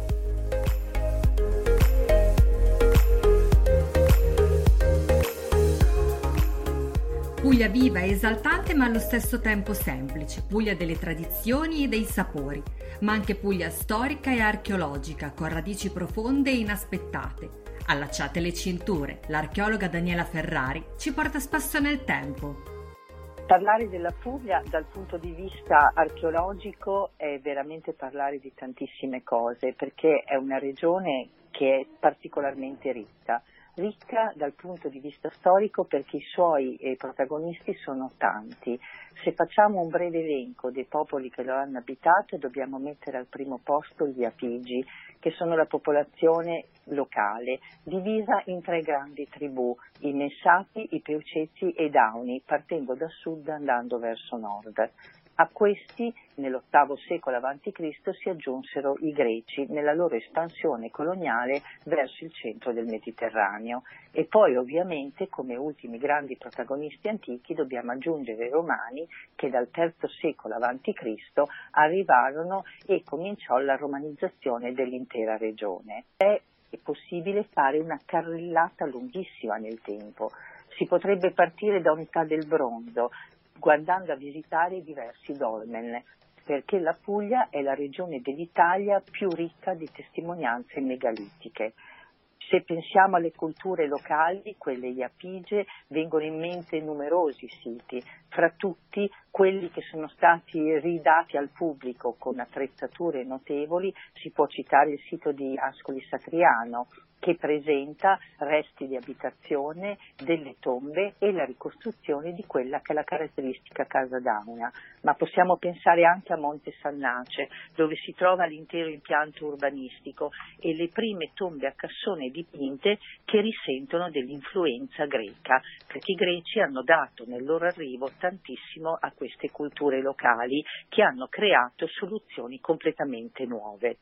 Puglia 7.57 7.71
viva 7.71 8.01
e 8.01 8.11
esaltante 8.11 8.75
ma 8.75 8.85
allo 8.85 8.99
stesso 8.99 9.41
tempo 9.41 9.73
semplice, 9.73 10.45
Puglia 10.47 10.75
delle 10.75 10.99
tradizioni 10.99 11.85
e 11.85 11.89
dei 11.89 12.05
sapori, 12.05 12.63
ma 13.01 13.13
anche 13.13 13.35
Puglia 13.35 13.71
storica 13.71 14.31
e 14.31 14.43
archeologica 14.43 15.33
con 15.33 15.49
radici 15.49 15.91
profonde 15.91 16.51
e 16.51 16.57
inaspettate. 16.57 17.49
Allacciate 17.87 18.41
le 18.41 18.53
cinture, 18.53 19.21
l'archeologa 19.29 19.89
Daniela 19.89 20.25
Ferrari 20.25 20.85
ci 20.99 21.15
porta 21.15 21.39
spesso 21.39 21.81
nel 21.81 22.05
tempo. 22.05 22.57
Parlare 23.47 23.89
della 23.89 24.13
Puglia 24.13 24.63
dal 24.69 24.85
punto 24.85 25.17
di 25.17 25.33
vista 25.33 25.93
archeologico 25.95 27.13
è 27.17 27.41
veramente 27.43 27.95
parlare 27.95 28.39
di 28.39 28.53
tantissime 28.55 29.23
cose 29.23 29.73
perché 29.73 30.25
è 30.27 30.35
una 30.37 30.59
regione 30.59 31.31
che 31.51 31.79
è 31.81 31.87
particolarmente 31.99 32.93
ricca 32.93 33.43
ricca 33.77 34.33
dal 34.35 34.53
punto 34.53 34.89
di 34.89 35.01
vista 35.01 35.31
storico 35.31 35.85
perché 35.85 36.17
i 36.17 36.25
suoi 36.33 36.77
eh, 36.77 36.97
protagonisti 36.97 37.75
sono 37.75 38.13
tanti. 38.17 38.79
Se 39.23 39.33
facciamo 39.33 39.81
un 39.81 39.89
breve 39.89 40.21
elenco 40.21 40.71
dei 40.71 40.85
popoli 40.85 41.31
che 41.31 41.43
lo 41.43 41.55
hanno 41.55 41.79
abitato, 41.79 42.37
dobbiamo 42.37 42.79
mettere 42.79 43.19
al 43.19 43.27
primo 43.27 43.61
posto 43.63 44.07
gli 44.07 44.25
Apigi, 44.25 44.85
che 45.19 45.31
sono 45.31 45.57
la 45.57 45.67
popolazione 45.67 46.67
locale, 46.85 47.61
divisa 47.83 48.43
in 48.47 48.63
tre 48.63 48.81
grandi 48.81 49.27
tribù, 49.29 49.75
i 50.01 50.13
Messati, 50.13 50.89
i 50.91 51.01
Peuceti 51.01 51.73
e 51.73 51.87
i 51.87 51.91
Dauni, 51.91 52.43
partendo 52.45 52.95
da 52.95 53.09
sud 53.09 53.49
andando 53.49 53.99
verso 53.99 54.37
nord. 54.37 54.91
A 55.39 55.49
questi, 55.53 56.11
nell'VIII 56.37 56.97
secolo 57.07 57.37
a.C., 57.37 57.71
si 58.15 58.31
aggiunsero 58.31 58.97
i 59.01 59.13
greci 59.13 59.67
nella 59.69 59.93
loro 59.93 60.15
espansione 60.15 60.91
coloniale 60.91 61.61
verso 61.85 62.25
il 62.25 62.33
centro 62.33 62.73
del 62.73 62.87
Mediterraneo 62.87 63.83
e 64.13 64.25
poi 64.25 64.57
ovviamente 64.57 65.29
come 65.29 65.55
ultimi 65.57 65.99
grandi 65.99 66.39
protagonisti 66.39 67.09
antichi 67.09 67.53
dobbiamo 67.53 67.93
aggiungere 67.93 68.47
i 68.47 68.51
romani 68.51 69.07
che 69.35 69.51
dal 69.51 69.69
III 69.75 69.93
secolo 70.19 70.55
a.C. 70.55 70.95
arrivarono 71.73 72.65
e 72.87 73.03
cominciò 73.05 73.59
la 73.59 73.77
romanizzazione 73.77 74.73
dell'intera 74.73 75.37
regione. 75.37 76.05
È 76.17 76.41
possibile 76.83 77.45
fare 77.45 77.79
una 77.79 78.01
carrellata 78.07 78.87
lunghissima 78.87 79.57
nel 79.57 79.83
tempo. 79.83 80.31
Si 80.79 80.87
potrebbe 80.87 81.33
partire 81.33 81.81
da 81.83 81.93
unità 81.93 82.25
del 82.25 82.47
bronzo, 82.47 83.11
guardando 83.59 84.13
a 84.13 84.17
visitare 84.17 84.83
diversi 84.83 85.33
dolmen, 85.33 86.03
perché 86.45 86.79
la 86.79 86.97
Puglia 86.99 87.49
è 87.51 87.61
la 87.61 87.75
regione 87.75 88.21
dell'Italia 88.21 89.03
più 89.03 89.29
ricca 89.31 89.75
di 89.75 89.89
testimonianze 89.91 90.81
megalitiche. 90.81 91.75
Se 92.49 92.63
pensiamo 92.63 93.17
alle 93.17 93.33
culture 93.33 93.89
locali, 93.89 94.55
quelle 94.57 94.87
iapigie, 94.87 95.67
vengono 95.89 96.23
in 96.23 96.39
mente 96.39 96.81
numerosi 96.81 97.49
siti, 97.49 98.01
fra 98.29 98.53
tutti 98.57 99.11
quelli 99.29 99.69
che 99.71 99.81
sono 99.91 100.07
stati 100.07 100.79
ridati 100.79 101.37
al 101.37 101.49
pubblico 101.49 102.15
con 102.17 102.39
attrezzature 102.39 103.25
notevoli, 103.25 103.93
si 104.15 104.31
può 104.31 104.47
citare 104.47 104.93
il 104.93 105.01
sito 105.09 105.33
di 105.33 105.59
Ascoli 105.59 106.01
Satriano, 106.03 106.87
che 107.27 107.35
presenta 107.35 108.21
resti 108.39 108.87
di 108.87 108.95
abitazione, 108.95 109.99
delle 110.15 110.55
tombe 110.61 111.15
e 111.19 111.33
la 111.33 111.45
ricostruzione 111.45 112.33
di 112.33 112.45
quella 112.47 112.79
che 112.79 112.93
è 112.93 112.95
la 112.95 113.03
caratteristica 113.03 113.85
casa 113.85 114.21
Dauna. 114.21 114.71
Ma 115.03 115.15
possiamo 115.15 115.57
pensare 115.57 116.05
anche 116.05 116.33
a 116.33 116.37
Monte 116.37 116.77
Sannace, 116.81 117.49
dove 117.75 117.97
si 117.97 118.15
trova 118.15 118.47
l'intero 118.47 118.89
impianto 118.89 119.47
urbanistico 119.47 120.31
e 120.61 120.77
le 120.77 120.87
prime 120.87 121.33
tombe 121.35 121.67
a 121.67 121.75
cassone 121.75 122.29
dipinte 122.29 122.99
che 123.25 123.41
risentono 123.41 124.09
dell'influenza 124.09 125.07
greca, 125.07 125.61
perché 125.85 126.13
i 126.13 126.15
greci 126.15 126.61
hanno 126.61 126.85
dato 126.85 127.25
nel 127.27 127.45
loro 127.45 127.67
arrivo 127.67 128.09
tantissimo 128.21 128.97
a 129.01 129.11
queste 129.11 129.51
culture 129.51 130.01
locali 130.01 130.63
che 130.89 131.03
hanno 131.03 131.27
creato 131.27 131.89
soluzioni 131.89 132.61
completamente 132.61 133.47
nuove. 133.47 133.97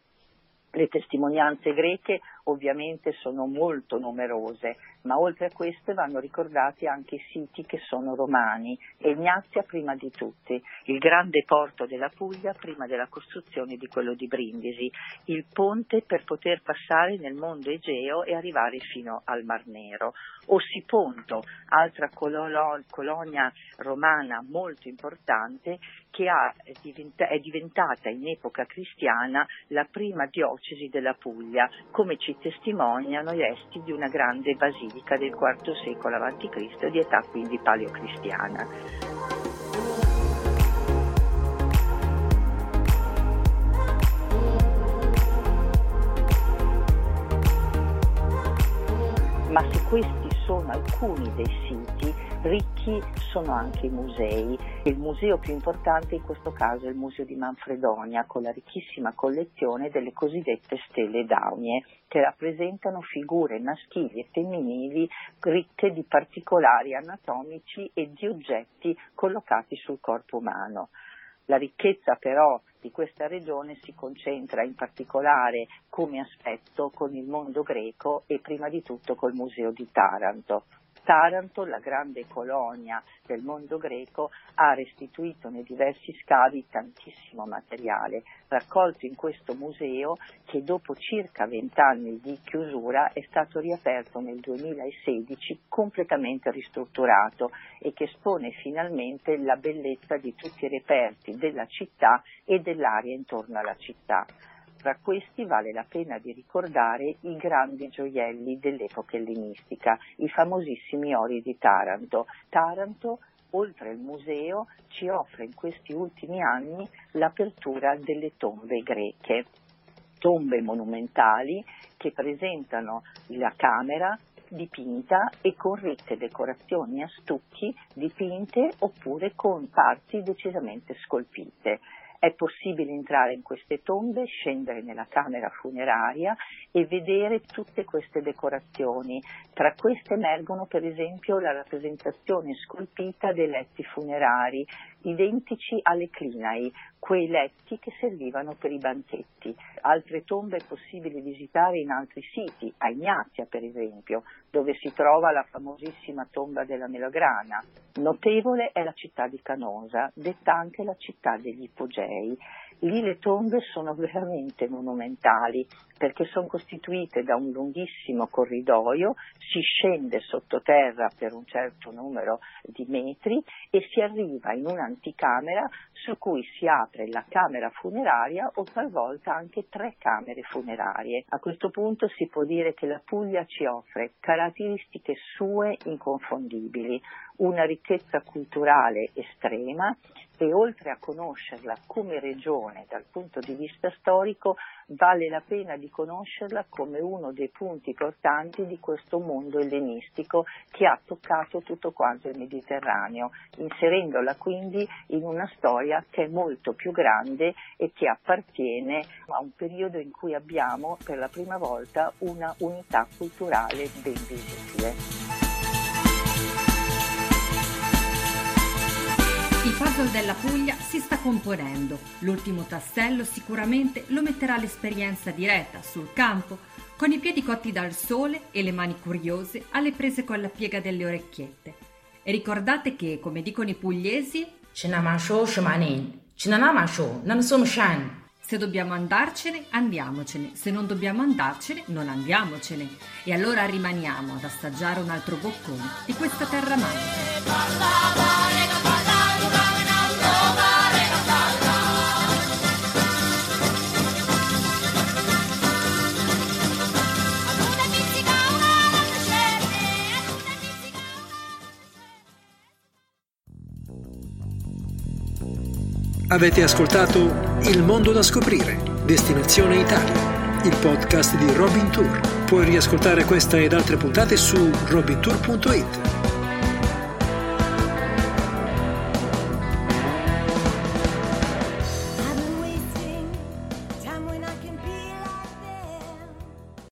Le 0.75 0.89
testimonianze 0.89 1.73
greche 1.73 2.21
ovviamente 2.45 3.13
sono 3.21 3.47
molto 3.47 3.97
numerose, 3.99 4.77
ma 5.03 5.17
oltre 5.17 5.47
a 5.47 5.53
queste 5.53 5.95
vanno 5.95 6.19
ricordati 6.19 6.89
anche 6.89 7.15
i 7.15 7.25
siti 7.31 7.65
che 7.65 7.79
sono 7.87 8.17
romani 8.17 8.77
e 8.99 9.11
Ignazia 9.11 9.63
prima 9.63 9.95
di 9.95 10.11
tutti, 10.11 10.61
il 10.87 10.99
grande 10.99 11.45
porto 11.47 11.87
della 11.87 12.11
Puglia 12.13 12.53
prima 12.53 12.87
della 12.87 13.07
costruzione 13.07 13.77
di 13.77 13.87
quello 13.87 14.15
di 14.15 14.27
Brindisi, 14.27 14.91
il 15.27 15.45
ponte 15.53 16.03
per 16.03 16.25
poter 16.25 16.61
passare 16.61 17.19
nel 17.19 17.35
mondo 17.35 17.71
Egeo 17.71 18.25
e 18.25 18.35
arrivare 18.35 18.79
fino 18.79 19.23
al 19.25 19.45
Mar 19.45 19.67
Nero, 19.67 20.13
Ossiponto, 20.47 21.43
altra 21.69 22.11
colonia 22.11 23.51
romana 23.79 24.45
molto 24.47 24.89
importante 24.89 25.79
che 26.11 26.27
è 26.27 27.39
diventata 27.39 28.11
in 28.11 28.29
epoca 28.29 28.67
cristiana 28.67 29.47
la 29.69 29.87
prima 29.91 30.27
diocesi 30.27 30.64
diocesi 30.65 30.89
della 30.89 31.13
Puglia, 31.13 31.69
come 31.91 32.17
ci 32.17 32.37
testimoniano 32.41 33.33
i 33.33 33.39
resti 33.39 33.83
di 33.83 33.93
una 33.93 34.09
grande 34.09 34.55
basilica 34.55 35.19
del 35.19 35.29
IV 35.29 35.75
secolo 35.85 36.17
a.C. 36.17 36.89
di 36.91 36.99
età 36.99 37.21
quindi 37.31 37.59
paleocristiana. 37.59 39.13
ma 49.51 49.63
se 49.71 49.85
questi 49.85 50.29
sono 50.47 50.69
alcuni 50.73 51.33
dei 51.37 51.47
siti, 51.69 52.13
ricchi 52.45 53.01
sono 53.31 53.53
anche 53.53 53.87
i 53.87 53.91
musei. 53.91 54.59
Il 54.85 54.99
museo 54.99 55.39
più 55.39 55.55
importante 55.55 56.15
in 56.15 56.23
questo 56.23 56.53
caso 56.53 56.87
è 56.87 56.91
il 56.91 56.95
Museo 56.95 57.25
di 57.25 57.37
Manfredonia, 57.37 58.27
con 58.27 58.43
la 58.43 58.51
ricchissima 58.51 59.15
collezione 59.15 59.89
delle 59.89 60.13
cosiddette 60.13 60.79
stelle 60.89 61.25
daunie, 61.25 61.83
che 62.07 62.21
rappresentano 62.21 63.01
figure 63.01 63.59
maschili 63.61 64.21
e 64.21 64.29
femminili 64.31 65.09
ricche 65.41 65.93
di 65.93 66.03
particolari 66.03 66.95
anatomici 66.95 67.91
e 67.95 68.13
di 68.13 68.27
oggetti 68.27 68.95
collocati 69.15 69.77
sul 69.77 69.99
corpo 70.01 70.37
umano. 70.37 70.91
La 71.47 71.57
ricchezza 71.57 72.17
però 72.17 72.61
di 72.79 72.91
questa 72.91 73.27
regione 73.27 73.77
si 73.83 73.95
concentra 73.95 74.63
in 74.63 74.75
particolare 74.75 75.67
come 75.89 76.21
aspetto 76.21 76.91
con 76.95 77.15
il 77.15 77.27
mondo 77.27 77.63
greco 77.63 78.25
e 78.27 78.39
prima 78.41 78.69
di 78.69 78.83
tutto 78.83 79.15
col 79.15 79.33
Museo 79.33 79.71
di 79.71 79.89
Taranto. 79.91 80.65
Taranto, 81.05 81.65
la 81.67 81.81
grande 81.81 82.27
colonia 82.27 83.03
del 83.27 83.43
mondo 83.43 83.77
greco, 83.77 84.31
ha 84.55 84.73
restituito 84.73 85.51
nei 85.51 85.63
diversi 85.63 86.13
scavi 86.23 86.67
tantissimo 86.71 87.45
materiale 87.45 88.23
raccolto 88.49 89.05
in 89.05 89.15
questo 89.15 89.55
museo 89.55 90.17
che 90.47 90.63
dopo 90.63 90.95
circa 90.95 91.47
vent'anni 91.47 92.21
di 92.21 92.39
chiusura 92.43 93.13
è 93.13 93.21
stato 93.29 93.61
riaperto 93.61 94.21
nel 94.21 94.41
2016 94.41 95.65
completamente 95.69 96.51
ristrutturato 96.51 97.51
e 97.81 97.93
che 97.93 98.05
espone 98.05 98.51
finalmente 98.63 99.37
la 99.37 99.57
bellezza 99.57 100.17
di 100.17 100.35
tutti 100.35 100.65
i 100.65 100.69
reperti 100.69 101.37
della 101.37 101.67
città 101.67 102.23
e 102.45 102.61
dell'area 102.61 103.13
intorno 103.15 103.59
alla 103.59 103.77
città. 103.77 104.25
Tra 104.85 104.99
questi 105.01 105.47
vale 105.47 105.73
la 105.73 105.87
pena 105.89 106.19
di 106.19 106.31
ricordare 106.33 107.17
i 107.21 107.37
grandi 107.39 107.89
gioielli 107.89 108.59
dell'epoca 108.59 109.17
ellenistica, 109.17 109.99
i 110.17 110.29
famosissimi 110.29 111.15
ori 111.15 111.41
di 111.41 111.57
Taranto. 111.57 112.27
Taranto 112.51 113.21
oltre 113.53 113.89
al 113.89 113.97
museo, 113.97 114.67
ci 114.89 115.09
offre 115.09 115.45
in 115.45 115.55
questi 115.55 115.95
ultimi 115.95 116.43
anni 116.43 116.87
l'apertura 117.13 117.97
delle 117.97 118.37
tombe 118.37 118.81
greche, 118.81 119.47
tombe 120.19 120.61
monumentali 120.61 121.65
che 121.97 122.13
presentano 122.13 123.05
la 123.29 123.55
camera 123.57 124.15
dipinta 124.51 125.31
e 125.41 125.55
con 125.55 125.77
ricche 125.77 126.19
decorazioni 126.19 127.03
a 127.03 127.09
stucchi 127.09 127.75
dipinte 127.95 128.71
oppure 128.81 129.33
con 129.35 129.67
parti 129.71 130.21
decisamente 130.23 130.95
scolpite. 131.07 131.81
È 132.25 132.33
possibile 132.33 132.91
entrare 132.91 133.35
in 133.35 133.43
queste 133.43 133.83
tombe, 133.83 134.25
scendere 134.25 134.81
nella 134.81 135.05
camera 135.11 135.51
funeraria 135.51 136.35
e 136.71 136.87
vedere 136.87 137.41
tutte 137.41 137.85
queste 137.85 138.23
decorazioni. 138.23 139.21
Tra 139.53 139.75
queste 139.75 140.15
emergono 140.15 140.65
per 140.65 140.87
esempio 140.87 141.39
la 141.39 141.53
rappresentazione 141.53 142.55
scolpita 142.55 143.35
dei 143.35 143.49
letti 143.49 143.85
funerari, 143.85 144.67
identici 145.03 145.79
alle 145.83 146.09
clinai, 146.09 146.73
quei 146.99 147.29
letti 147.29 147.79
che 147.79 147.93
servivano 148.01 148.55
per 148.59 148.73
i 148.73 148.79
banchetti. 148.79 149.55
Altre 149.83 150.25
tombe 150.25 150.57
è 150.57 150.67
possibile 150.67 151.21
visitare 151.21 151.79
in 151.81 151.91
altri 151.91 152.23
siti, 152.23 152.73
a 152.79 152.89
Ignazia 152.89 153.45
per 153.45 153.63
esempio, 153.63 154.23
dove 154.55 154.75
si 154.75 154.93
trova 154.93 155.33
la 155.33 155.45
famosissima 155.51 156.29
tomba 156.31 156.63
della 156.65 156.87
Melograna. 156.87 157.61
Notevole 157.95 158.71
è 158.73 158.85
la 158.85 158.93
città 158.93 159.27
di 159.27 159.41
Canosa, 159.43 160.13
detta 160.15 160.55
anche 160.55 160.85
la 160.85 160.95
città 160.97 161.37
degli 161.37 161.65
ipogei. 161.65 162.39
Lì 162.79 163.01
le 163.01 163.19
tombe 163.19 163.59
sono 163.73 163.95
veramente 163.99 164.69
monumentali 164.69 165.67
perché 165.97 166.25
sono 166.27 166.47
costituite 166.47 167.23
da 167.23 167.37
un 167.37 167.51
lunghissimo 167.51 168.27
corridoio, 168.27 169.15
si 169.39 169.61
scende 169.61 170.21
sottoterra 170.21 171.09
per 171.17 171.35
un 171.35 171.45
certo 171.47 171.91
numero 171.91 172.41
di 172.63 172.85
metri 172.89 173.43
e 173.71 173.87
si 173.91 174.01
arriva 174.01 174.53
in 174.53 174.67
un'anticamera 174.67 175.69
su 175.93 176.19
cui 176.19 176.43
si 176.59 176.67
apre 176.67 177.09
la 177.09 177.25
camera 177.29 177.71
funeraria 177.71 178.51
o 178.55 178.65
talvolta 178.65 179.35
anche 179.35 179.69
tre 179.69 179.95
camere 179.99 180.43
funerarie. 180.43 181.25
A 181.29 181.39
questo 181.39 181.71
punto 181.71 182.09
si 182.09 182.27
può 182.27 182.45
dire 182.45 182.75
che 182.75 182.87
la 182.87 183.01
Puglia 183.03 183.45
ci 183.47 183.65
offre 183.65 184.13
caratteristiche 184.21 185.15
sue 185.37 185.77
inconfondibili, 185.85 187.01
una 187.37 187.65
ricchezza 187.65 188.21
culturale 188.21 189.11
estrema 189.15 189.97
e 190.39 190.53
oltre 190.53 190.91
a 190.91 190.99
conoscerla 190.99 191.77
come 191.87 192.21
regione 192.21 192.87
dal 192.89 193.05
punto 193.11 193.41
di 193.41 193.55
vista 193.55 193.91
storico 193.99 194.57
vale 194.89 195.29
la 195.29 195.43
pena 195.47 195.77
di 195.77 195.89
conoscerla 195.89 196.67
come 196.69 197.01
uno 197.01 197.33
dei 197.33 197.49
punti 197.49 197.95
portanti 197.95 198.67
di 198.67 198.79
questo 198.79 199.19
mondo 199.19 199.59
ellenistico 199.59 200.45
che 200.71 200.87
ha 200.87 200.99
toccato 201.05 201.61
tutto 201.63 201.93
quanto 201.93 202.29
il 202.29 202.39
Mediterraneo, 202.39 203.31
inserendola 203.57 204.37
quindi 204.37 204.87
in 205.09 205.23
una 205.23 205.51
storia 205.57 206.05
che 206.11 206.25
è 206.25 206.29
molto 206.29 206.73
più 206.73 206.93
grande 206.93 207.55
e 207.77 207.93
che 207.93 208.09
appartiene 208.09 209.05
a 209.29 209.41
un 209.41 209.51
periodo 209.55 209.99
in 209.99 210.11
cui 210.11 210.35
abbiamo 210.35 210.99
per 211.05 211.19
la 211.19 211.29
prima 211.29 211.57
volta 211.57 212.13
una 212.19 212.55
unità 212.59 213.07
culturale 213.17 213.89
ben 214.03 214.13
visibile. 214.13 215.24
Il 219.65 219.73
puzzle 219.73 220.11
della 220.11 220.35
Puglia 220.35 220.77
si 220.77 220.99
sta 220.99 221.17
componendo. 221.17 221.99
L'ultimo 222.19 222.65
tassello 222.65 223.25
sicuramente 223.25 224.05
lo 224.09 224.21
metterà 224.21 224.59
l'esperienza 224.59 225.31
diretta 225.31 225.81
sul 225.81 226.13
campo, 226.13 226.59
con 226.97 227.11
i 227.13 227.19
piedi 227.19 227.43
cotti 227.43 227.73
dal 227.73 227.95
sole 227.95 228.43
e 228.51 228.63
le 228.63 228.73
mani 228.73 228.95
curiose 229.01 229.65
alle 229.71 229.93
prese 229.93 230.23
con 230.23 230.43
la 230.43 230.49
piega 230.49 230.81
delle 230.81 231.07
orecchiette. 231.07 231.75
E 232.23 232.31
ricordate 232.31 232.95
che, 232.95 233.19
come 233.23 233.41
dicono 233.41 233.71
i 233.71 233.75
pugliesi, 233.75 234.47
se 238.47 238.59
dobbiamo 238.59 238.93
andarcene, 238.93 239.65
andiamocene, 239.71 240.51
se 240.53 240.71
non 240.71 240.87
dobbiamo 240.87 241.23
andarcene, 241.23 241.85
non 241.87 242.11
andiamocene. 242.11 242.87
E 243.25 243.33
allora 243.33 243.65
rimaniamo 243.65 244.35
ad 244.35 244.45
assaggiare 244.45 245.01
un 245.01 245.09
altro 245.09 245.37
boccone 245.37 245.89
di 246.05 246.13
questa 246.13 246.45
terra 246.45 246.77
magica. 246.77 248.15
Avete 266.35 266.65
ascoltato 266.65 267.61
Il 267.61 267.85
mondo 267.85 268.11
da 268.11 268.21
scoprire, 268.21 268.77
Destinazione 269.05 269.77
Italia, 269.77 270.63
il 270.65 270.77
podcast 270.81 271.37
di 271.37 271.47
Robin 271.53 271.89
Tour. 271.91 272.45
Puoi 272.45 272.65
riascoltare 272.65 273.23
questa 273.23 273.57
ed 273.57 273.73
altre 273.73 273.97
puntate 273.97 274.37
su 274.37 274.69
robintour.it. 274.89 276.14